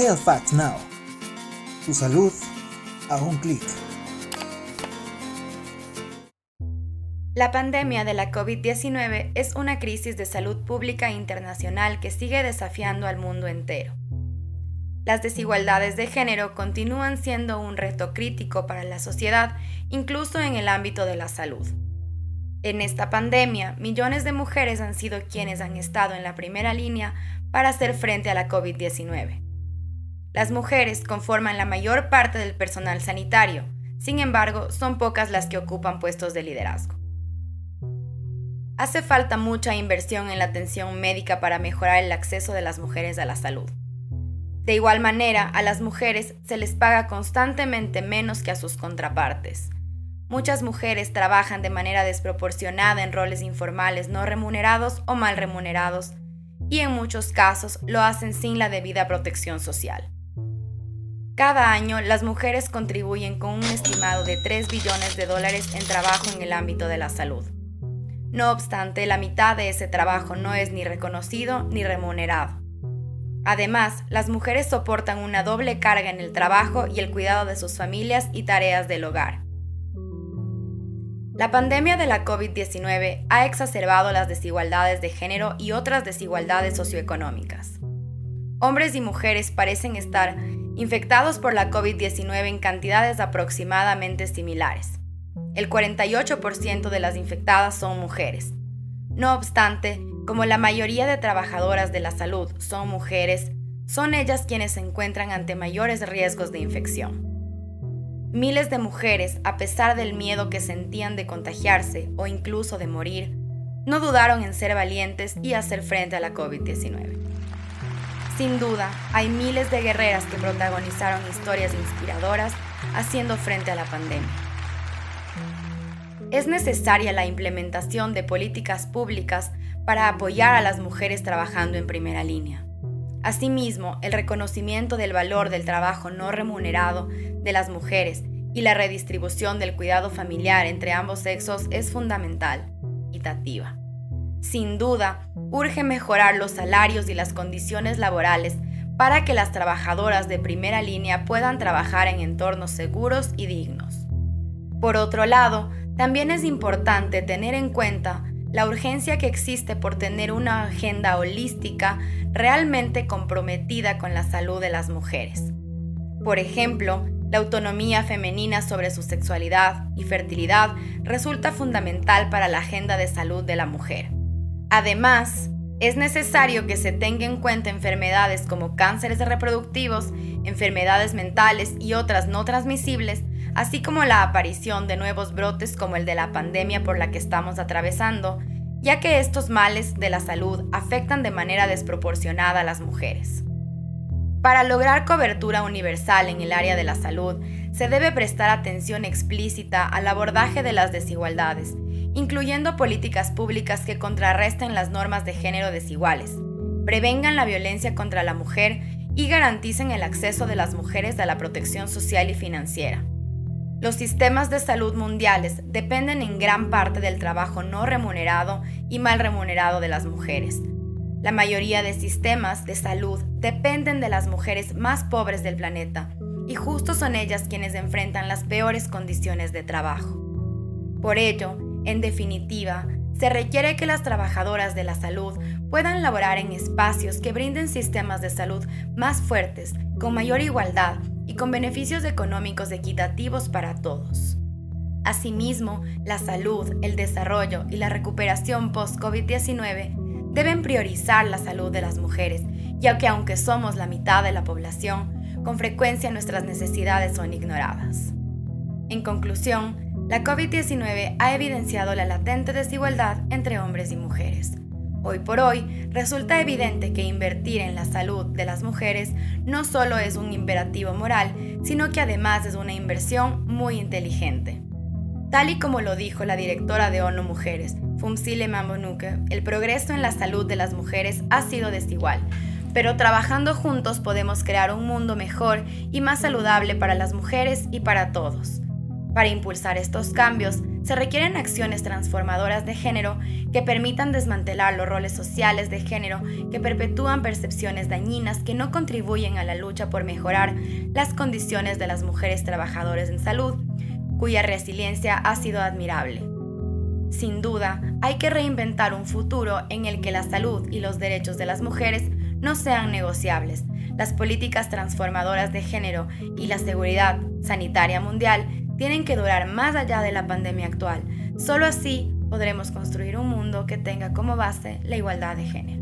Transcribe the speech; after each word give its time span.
Health 0.00 0.52
Now. 0.52 0.78
Tu 1.84 1.92
salud 1.92 2.32
a 3.10 3.16
un 3.16 3.36
clic. 3.36 3.60
La 7.34 7.50
pandemia 7.50 8.06
de 8.06 8.14
la 8.14 8.30
COVID-19 8.30 9.32
es 9.34 9.54
una 9.56 9.78
crisis 9.78 10.16
de 10.16 10.24
salud 10.24 10.64
pública 10.64 11.10
internacional 11.10 12.00
que 12.00 12.10
sigue 12.10 12.42
desafiando 12.42 13.06
al 13.06 13.18
mundo 13.18 13.46
entero. 13.46 13.92
Las 15.04 15.20
desigualdades 15.20 15.96
de 15.96 16.06
género 16.06 16.54
continúan 16.54 17.18
siendo 17.18 17.60
un 17.60 17.76
reto 17.76 18.14
crítico 18.14 18.66
para 18.66 18.84
la 18.84 19.00
sociedad, 19.00 19.58
incluso 19.90 20.40
en 20.40 20.56
el 20.56 20.68
ámbito 20.68 21.04
de 21.04 21.16
la 21.16 21.28
salud. 21.28 21.68
En 22.62 22.80
esta 22.80 23.10
pandemia, 23.10 23.76
millones 23.78 24.24
de 24.24 24.32
mujeres 24.32 24.80
han 24.80 24.94
sido 24.94 25.20
quienes 25.30 25.60
han 25.60 25.76
estado 25.76 26.14
en 26.14 26.22
la 26.22 26.34
primera 26.34 26.72
línea 26.72 27.12
para 27.50 27.68
hacer 27.68 27.92
frente 27.92 28.30
a 28.30 28.34
la 28.34 28.48
COVID-19. 28.48 29.49
Las 30.32 30.52
mujeres 30.52 31.02
conforman 31.02 31.56
la 31.56 31.64
mayor 31.64 32.08
parte 32.08 32.38
del 32.38 32.54
personal 32.54 33.00
sanitario, 33.00 33.64
sin 33.98 34.20
embargo, 34.20 34.70
son 34.70 34.96
pocas 34.96 35.30
las 35.30 35.46
que 35.46 35.58
ocupan 35.58 35.98
puestos 35.98 36.32
de 36.32 36.42
liderazgo. 36.42 36.94
Hace 38.78 39.02
falta 39.02 39.36
mucha 39.36 39.74
inversión 39.74 40.30
en 40.30 40.38
la 40.38 40.46
atención 40.46 40.98
médica 41.00 41.38
para 41.40 41.58
mejorar 41.58 42.02
el 42.02 42.12
acceso 42.12 42.54
de 42.54 42.62
las 42.62 42.78
mujeres 42.78 43.18
a 43.18 43.26
la 43.26 43.36
salud. 43.36 43.70
De 44.62 44.74
igual 44.74 45.00
manera, 45.00 45.42
a 45.42 45.62
las 45.62 45.80
mujeres 45.80 46.34
se 46.46 46.56
les 46.56 46.74
paga 46.74 47.06
constantemente 47.08 48.00
menos 48.00 48.42
que 48.42 48.52
a 48.52 48.56
sus 48.56 48.76
contrapartes. 48.76 49.68
Muchas 50.28 50.62
mujeres 50.62 51.12
trabajan 51.12 51.60
de 51.60 51.70
manera 51.70 52.04
desproporcionada 52.04 53.02
en 53.02 53.12
roles 53.12 53.42
informales 53.42 54.08
no 54.08 54.24
remunerados 54.24 55.02
o 55.06 55.16
mal 55.16 55.36
remunerados, 55.36 56.12
y 56.70 56.78
en 56.78 56.92
muchos 56.92 57.32
casos 57.32 57.80
lo 57.86 58.00
hacen 58.00 58.32
sin 58.32 58.58
la 58.58 58.68
debida 58.68 59.08
protección 59.08 59.58
social. 59.58 60.08
Cada 61.40 61.72
año, 61.72 62.02
las 62.02 62.22
mujeres 62.22 62.68
contribuyen 62.68 63.38
con 63.38 63.52
un 63.52 63.62
estimado 63.62 64.24
de 64.24 64.36
3 64.36 64.68
billones 64.68 65.16
de 65.16 65.24
dólares 65.24 65.74
en 65.74 65.82
trabajo 65.86 66.26
en 66.36 66.42
el 66.42 66.52
ámbito 66.52 66.86
de 66.86 66.98
la 66.98 67.08
salud. 67.08 67.42
No 68.30 68.50
obstante, 68.52 69.06
la 69.06 69.16
mitad 69.16 69.56
de 69.56 69.70
ese 69.70 69.88
trabajo 69.88 70.36
no 70.36 70.52
es 70.52 70.70
ni 70.70 70.84
reconocido 70.84 71.62
ni 71.62 71.82
remunerado. 71.82 72.60
Además, 73.46 74.04
las 74.10 74.28
mujeres 74.28 74.68
soportan 74.68 75.16
una 75.16 75.42
doble 75.42 75.78
carga 75.78 76.10
en 76.10 76.20
el 76.20 76.34
trabajo 76.34 76.86
y 76.86 77.00
el 77.00 77.10
cuidado 77.10 77.46
de 77.46 77.56
sus 77.56 77.78
familias 77.78 78.28
y 78.34 78.42
tareas 78.42 78.86
del 78.86 79.04
hogar. 79.04 79.40
La 81.32 81.50
pandemia 81.50 81.96
de 81.96 82.04
la 82.04 82.22
COVID-19 82.26 83.24
ha 83.30 83.46
exacerbado 83.46 84.12
las 84.12 84.28
desigualdades 84.28 85.00
de 85.00 85.08
género 85.08 85.54
y 85.56 85.72
otras 85.72 86.04
desigualdades 86.04 86.76
socioeconómicas. 86.76 87.80
Hombres 88.58 88.94
y 88.94 89.00
mujeres 89.00 89.50
parecen 89.50 89.96
estar 89.96 90.36
infectados 90.80 91.38
por 91.38 91.52
la 91.52 91.68
COVID-19 91.68 92.46
en 92.46 92.58
cantidades 92.58 93.20
aproximadamente 93.20 94.26
similares. 94.26 94.98
El 95.54 95.68
48% 95.68 96.88
de 96.88 97.00
las 97.00 97.16
infectadas 97.16 97.74
son 97.74 98.00
mujeres. 98.00 98.54
No 99.10 99.34
obstante, 99.34 100.00
como 100.26 100.46
la 100.46 100.56
mayoría 100.56 101.06
de 101.06 101.18
trabajadoras 101.18 101.92
de 101.92 102.00
la 102.00 102.12
salud 102.12 102.50
son 102.58 102.88
mujeres, 102.88 103.52
son 103.86 104.14
ellas 104.14 104.46
quienes 104.48 104.72
se 104.72 104.80
encuentran 104.80 105.32
ante 105.32 105.54
mayores 105.54 106.08
riesgos 106.08 106.50
de 106.50 106.60
infección. 106.60 107.28
Miles 108.32 108.70
de 108.70 108.78
mujeres, 108.78 109.38
a 109.44 109.58
pesar 109.58 109.96
del 109.96 110.14
miedo 110.14 110.48
que 110.48 110.60
sentían 110.60 111.14
de 111.14 111.26
contagiarse 111.26 112.08
o 112.16 112.26
incluso 112.26 112.78
de 112.78 112.86
morir, 112.86 113.36
no 113.84 114.00
dudaron 114.00 114.42
en 114.44 114.54
ser 114.54 114.74
valientes 114.74 115.34
y 115.42 115.52
hacer 115.52 115.82
frente 115.82 116.16
a 116.16 116.20
la 116.20 116.32
COVID-19. 116.32 117.29
Sin 118.40 118.58
duda, 118.58 118.90
hay 119.12 119.28
miles 119.28 119.70
de 119.70 119.82
guerreras 119.82 120.24
que 120.24 120.38
protagonizaron 120.38 121.20
historias 121.28 121.74
inspiradoras 121.74 122.54
haciendo 122.94 123.36
frente 123.36 123.70
a 123.70 123.74
la 123.74 123.84
pandemia 123.84 124.30
es 126.30 126.46
necesaria 126.46 127.12
la 127.12 127.26
implementación 127.26 128.14
de 128.14 128.22
políticas 128.22 128.86
públicas 128.86 129.50
para 129.84 130.08
apoyar 130.08 130.54
a 130.54 130.60
las 130.60 130.78
mujeres 130.78 131.22
trabajando 131.22 131.76
en 131.76 131.86
primera 131.86 132.22
línea. 132.22 132.64
Asimismo, 133.22 133.98
el 134.02 134.12
reconocimiento 134.12 134.96
del 134.96 135.12
valor 135.12 135.50
del 135.50 135.64
trabajo 135.64 136.10
no 136.10 136.30
remunerado 136.30 137.08
de 137.08 137.52
las 137.52 137.68
mujeres 137.68 138.22
y 138.54 138.62
la 138.62 138.74
redistribución 138.74 139.58
del 139.58 139.74
cuidado 139.76 140.10
familiar 140.10 140.66
entre 140.66 140.92
ambos 140.92 141.18
sexos 141.18 141.66
es 141.70 141.90
fundamental, 141.90 142.72
equitativa. 143.08 143.79
Sin 144.40 144.78
duda, 144.78 145.28
urge 145.34 145.82
mejorar 145.82 146.36
los 146.36 146.52
salarios 146.52 147.08
y 147.08 147.14
las 147.14 147.32
condiciones 147.32 147.98
laborales 147.98 148.56
para 148.96 149.24
que 149.24 149.34
las 149.34 149.52
trabajadoras 149.52 150.28
de 150.28 150.38
primera 150.38 150.82
línea 150.82 151.24
puedan 151.24 151.58
trabajar 151.58 152.08
en 152.08 152.20
entornos 152.20 152.70
seguros 152.70 153.30
y 153.36 153.46
dignos. 153.46 154.06
Por 154.80 154.96
otro 154.96 155.26
lado, 155.26 155.70
también 155.96 156.30
es 156.30 156.44
importante 156.44 157.22
tener 157.22 157.54
en 157.54 157.70
cuenta 157.70 158.24
la 158.52 158.66
urgencia 158.66 159.18
que 159.18 159.26
existe 159.26 159.76
por 159.76 159.96
tener 159.96 160.32
una 160.32 160.64
agenda 160.64 161.18
holística 161.18 161.98
realmente 162.32 163.06
comprometida 163.06 163.98
con 163.98 164.14
la 164.14 164.24
salud 164.24 164.60
de 164.60 164.70
las 164.70 164.88
mujeres. 164.88 165.52
Por 166.24 166.38
ejemplo, 166.38 167.06
la 167.30 167.38
autonomía 167.38 168.02
femenina 168.02 168.60
sobre 168.60 168.90
su 168.90 169.02
sexualidad 169.02 169.88
y 169.96 170.04
fertilidad 170.04 170.74
resulta 171.04 171.52
fundamental 171.52 172.28
para 172.28 172.48
la 172.48 172.58
agenda 172.58 172.96
de 172.96 173.06
salud 173.06 173.44
de 173.44 173.56
la 173.56 173.66
mujer. 173.66 174.19
Además, 174.70 175.50
es 175.80 175.96
necesario 175.96 176.66
que 176.66 176.76
se 176.76 176.92
tenga 176.92 177.26
en 177.26 177.38
cuenta 177.38 177.70
enfermedades 177.70 178.42
como 178.42 178.76
cánceres 178.76 179.18
reproductivos, 179.18 180.12
enfermedades 180.44 181.14
mentales 181.14 181.74
y 181.78 181.94
otras 181.94 182.28
no 182.28 182.44
transmisibles 182.44 183.24
así 183.54 183.82
como 183.82 184.04
la 184.04 184.22
aparición 184.22 184.86
de 184.86 184.96
nuevos 184.96 185.34
brotes 185.34 185.76
como 185.76 185.96
el 185.96 186.04
de 186.04 186.14
la 186.14 186.32
pandemia 186.32 186.82
por 186.82 186.98
la 186.98 187.10
que 187.10 187.18
estamos 187.18 187.58
atravesando, 187.58 188.38
ya 188.80 189.00
que 189.00 189.20
estos 189.20 189.50
males 189.50 189.94
de 189.94 190.10
la 190.10 190.20
salud 190.20 190.68
afectan 190.72 191.22
de 191.22 191.30
manera 191.30 191.66
desproporcionada 191.66 192.60
a 192.60 192.64
las 192.64 192.80
mujeres. 192.80 193.44
Para 194.42 194.64
lograr 194.64 195.04
cobertura 195.04 195.62
universal 195.62 196.28
en 196.28 196.40
el 196.40 196.52
área 196.52 196.74
de 196.74 196.84
la 196.84 196.94
salud, 196.94 197.44
se 197.72 197.88
debe 197.88 198.10
prestar 198.10 198.48
atención 198.48 199.04
explícita 199.04 199.86
al 199.86 200.08
abordaje 200.08 200.62
de 200.62 200.72
las 200.72 200.92
desigualdades, 200.92 201.74
incluyendo 202.14 202.76
políticas 202.76 203.30
públicas 203.30 203.82
que 203.82 203.98
contrarresten 203.98 204.74
las 204.74 204.90
normas 204.90 205.24
de 205.24 205.34
género 205.34 205.70
desiguales, 205.70 206.36
prevengan 206.84 207.36
la 207.36 207.44
violencia 207.44 207.94
contra 207.94 208.22
la 208.22 208.34
mujer 208.34 208.80
y 209.14 209.28
garanticen 209.28 209.90
el 209.90 210.02
acceso 210.02 210.46
de 210.46 210.56
las 210.56 210.74
mujeres 210.74 211.18
a 211.18 211.26
la 211.26 211.38
protección 211.38 211.88
social 211.88 212.30
y 212.30 212.34
financiera. 212.34 213.04
Los 213.80 213.94
sistemas 213.94 214.50
de 214.50 214.60
salud 214.60 214.94
mundiales 214.94 215.62
dependen 215.64 216.20
en 216.20 216.38
gran 216.38 216.68
parte 216.68 217.00
del 217.00 217.18
trabajo 217.18 217.62
no 217.62 217.86
remunerado 217.86 218.62
y 218.90 218.98
mal 218.98 219.18
remunerado 219.18 219.80
de 219.80 219.88
las 219.88 220.04
mujeres. 220.04 220.60
La 221.22 221.32
mayoría 221.32 221.82
de 221.82 221.94
sistemas 221.94 222.66
de 222.66 222.74
salud 222.74 223.22
dependen 223.38 224.00
de 224.00 224.08
las 224.08 224.26
mujeres 224.26 224.74
más 224.74 225.04
pobres 225.04 225.42
del 225.42 225.56
planeta 225.56 226.10
y 226.46 226.54
justo 226.56 226.94
son 226.94 227.14
ellas 227.14 227.46
quienes 227.48 227.74
enfrentan 227.74 228.28
las 228.28 228.44
peores 228.44 228.88
condiciones 228.88 229.52
de 229.52 229.62
trabajo. 229.62 230.18
Por 231.00 231.16
ello, 231.16 231.56
en 231.84 232.00
definitiva, 232.00 232.86
se 233.18 233.28
requiere 233.28 233.76
que 233.76 233.86
las 233.86 234.02
trabajadoras 234.02 234.74
de 234.74 234.84
la 234.84 234.94
salud 234.94 235.38
puedan 235.68 236.02
laborar 236.02 236.38
en 236.38 236.52
espacios 236.52 237.20
que 237.20 237.32
brinden 237.32 237.68
sistemas 237.68 238.22
de 238.22 238.30
salud 238.30 238.66
más 238.96 239.20
fuertes, 239.20 239.74
con 239.98 240.14
mayor 240.14 240.40
igualdad 240.40 240.96
y 241.26 241.34
con 241.34 241.50
beneficios 241.50 242.04
económicos 242.04 242.72
equitativos 242.72 243.48
para 243.48 243.74
todos. 243.74 244.38
Asimismo, 245.04 245.82
la 246.04 246.18
salud, 246.18 246.76
el 246.82 246.96
desarrollo 246.96 247.64
y 247.68 247.76
la 247.76 247.88
recuperación 247.88 248.72
post-COVID-19 248.72 250.32
deben 250.32 250.62
priorizar 250.62 251.26
la 251.26 251.38
salud 251.38 251.70
de 251.70 251.80
las 251.80 251.98
mujeres, 251.98 252.42
ya 252.78 252.98
que 252.98 253.06
aunque 253.06 253.36
somos 253.36 253.76
la 253.76 253.86
mitad 253.86 254.22
de 254.22 254.32
la 254.32 254.44
población, 254.44 255.42
con 255.44 255.58
frecuencia 255.58 256.10
nuestras 256.10 256.44
necesidades 256.44 257.16
son 257.16 257.32
ignoradas. 257.32 258.12
En 258.88 259.02
conclusión, 259.02 259.89
la 260.10 260.22
COVID-19 260.22 261.16
ha 261.18 261.34
evidenciado 261.34 261.94
la 261.94 262.04
latente 262.04 262.52
desigualdad 262.52 263.16
entre 263.30 263.58
hombres 263.58 263.92
y 263.92 263.96
mujeres 263.96 264.60
Hoy 265.02 265.18
por 265.20 265.40
hoy, 265.40 265.88
resulta 265.90 266.40
evidente 266.42 266.92
que 266.92 267.02
invertir 267.02 267.62
en 267.62 267.74
la 267.74 267.86
salud 267.86 268.26
de 268.26 268.44
las 268.44 268.62
mujeres 268.62 269.12
no 269.46 269.64
solo 269.64 269.96
es 269.96 270.16
un 270.16 270.34
imperativo 270.34 270.92
moral, 270.92 271.32
sino 271.64 271.90
que 271.90 272.02
además 272.02 272.44
es 272.44 272.54
una 272.54 272.74
inversión 272.74 273.46
muy 273.46 273.78
inteligente. 273.78 274.60
Tal 275.30 275.48
y 275.48 275.58
como 275.58 275.80
lo 275.80 275.96
dijo 275.96 276.26
la 276.26 276.36
directora 276.36 276.90
de 276.90 277.00
ONU 277.00 277.22
Mujeres, 277.22 277.76
Fumsile 277.96 278.46
Mambonuke, 278.46 279.20
el 279.30 279.42
progreso 279.42 279.94
en 279.94 280.02
la 280.02 280.12
salud 280.12 280.44
de 280.44 280.56
las 280.56 280.74
mujeres 280.74 281.22
ha 281.30 281.42
sido 281.42 281.70
desigual, 281.70 282.20
pero 282.74 282.96
trabajando 282.96 283.54
juntos 283.54 284.00
podemos 284.00 284.44
crear 284.44 284.70
un 284.74 284.86
mundo 284.86 285.16
mejor 285.16 285.64
y 285.92 286.02
más 286.02 286.20
saludable 286.20 286.74
para 286.74 286.94
las 286.94 287.14
mujeres 287.14 287.68
y 287.70 287.80
para 287.80 288.12
todos. 288.12 288.60
Para 289.14 289.28
impulsar 289.28 289.76
estos 289.76 290.10
cambios, 290.10 290.60
se 290.82 290.94
requieren 290.94 291.36
acciones 291.36 291.82
transformadoras 291.82 292.64
de 292.64 292.74
género 292.74 293.18
que 293.52 293.62
permitan 293.62 294.12
desmantelar 294.12 294.74
los 294.74 294.88
roles 294.88 295.12
sociales 295.12 295.68
de 295.68 295.80
género 295.80 296.22
que 296.50 296.60
perpetúan 296.60 297.22
percepciones 297.22 297.88
dañinas 297.88 298.38
que 298.38 298.54
no 298.54 298.70
contribuyen 298.70 299.36
a 299.36 299.44
la 299.44 299.54
lucha 299.54 299.90
por 299.90 300.04
mejorar 300.04 300.54
las 300.94 301.12
condiciones 301.12 301.78
de 301.78 301.86
las 301.86 302.02
mujeres 302.02 302.44
trabajadoras 302.44 303.10
en 303.10 303.18
salud, 303.18 303.56
cuya 304.18 304.42
resiliencia 304.42 305.16
ha 305.16 305.36
sido 305.36 305.60
admirable. 305.60 306.22
Sin 307.10 307.42
duda, 307.42 307.82
hay 308.02 308.16
que 308.18 308.30
reinventar 308.30 308.94
un 308.94 309.04
futuro 309.04 309.62
en 309.68 309.84
el 309.84 310.00
que 310.00 310.12
la 310.12 310.22
salud 310.22 310.68
y 310.70 310.80
los 310.80 310.98
derechos 310.98 311.36
de 311.36 311.46
las 311.46 311.60
mujeres 311.60 312.04
no 312.40 312.54
sean 312.54 312.92
negociables. 312.92 313.64
Las 313.96 314.12
políticas 314.12 314.70
transformadoras 314.70 315.52
de 315.52 315.62
género 315.62 316.08
y 316.38 316.46
la 316.46 316.58
seguridad 316.58 317.18
sanitaria 317.42 318.00
mundial 318.00 318.46
tienen 318.80 319.04
que 319.04 319.14
durar 319.14 319.46
más 319.46 319.76
allá 319.76 320.00
de 320.00 320.10
la 320.10 320.26
pandemia 320.26 320.64
actual. 320.64 321.02
Solo 321.36 321.66
así 321.66 322.10
podremos 322.30 322.70
construir 322.70 323.18
un 323.18 323.28
mundo 323.28 323.66
que 323.66 323.76
tenga 323.76 324.14
como 324.14 324.36
base 324.36 324.80
la 324.84 324.96
igualdad 324.96 325.36
de 325.36 325.44
género. 325.44 325.79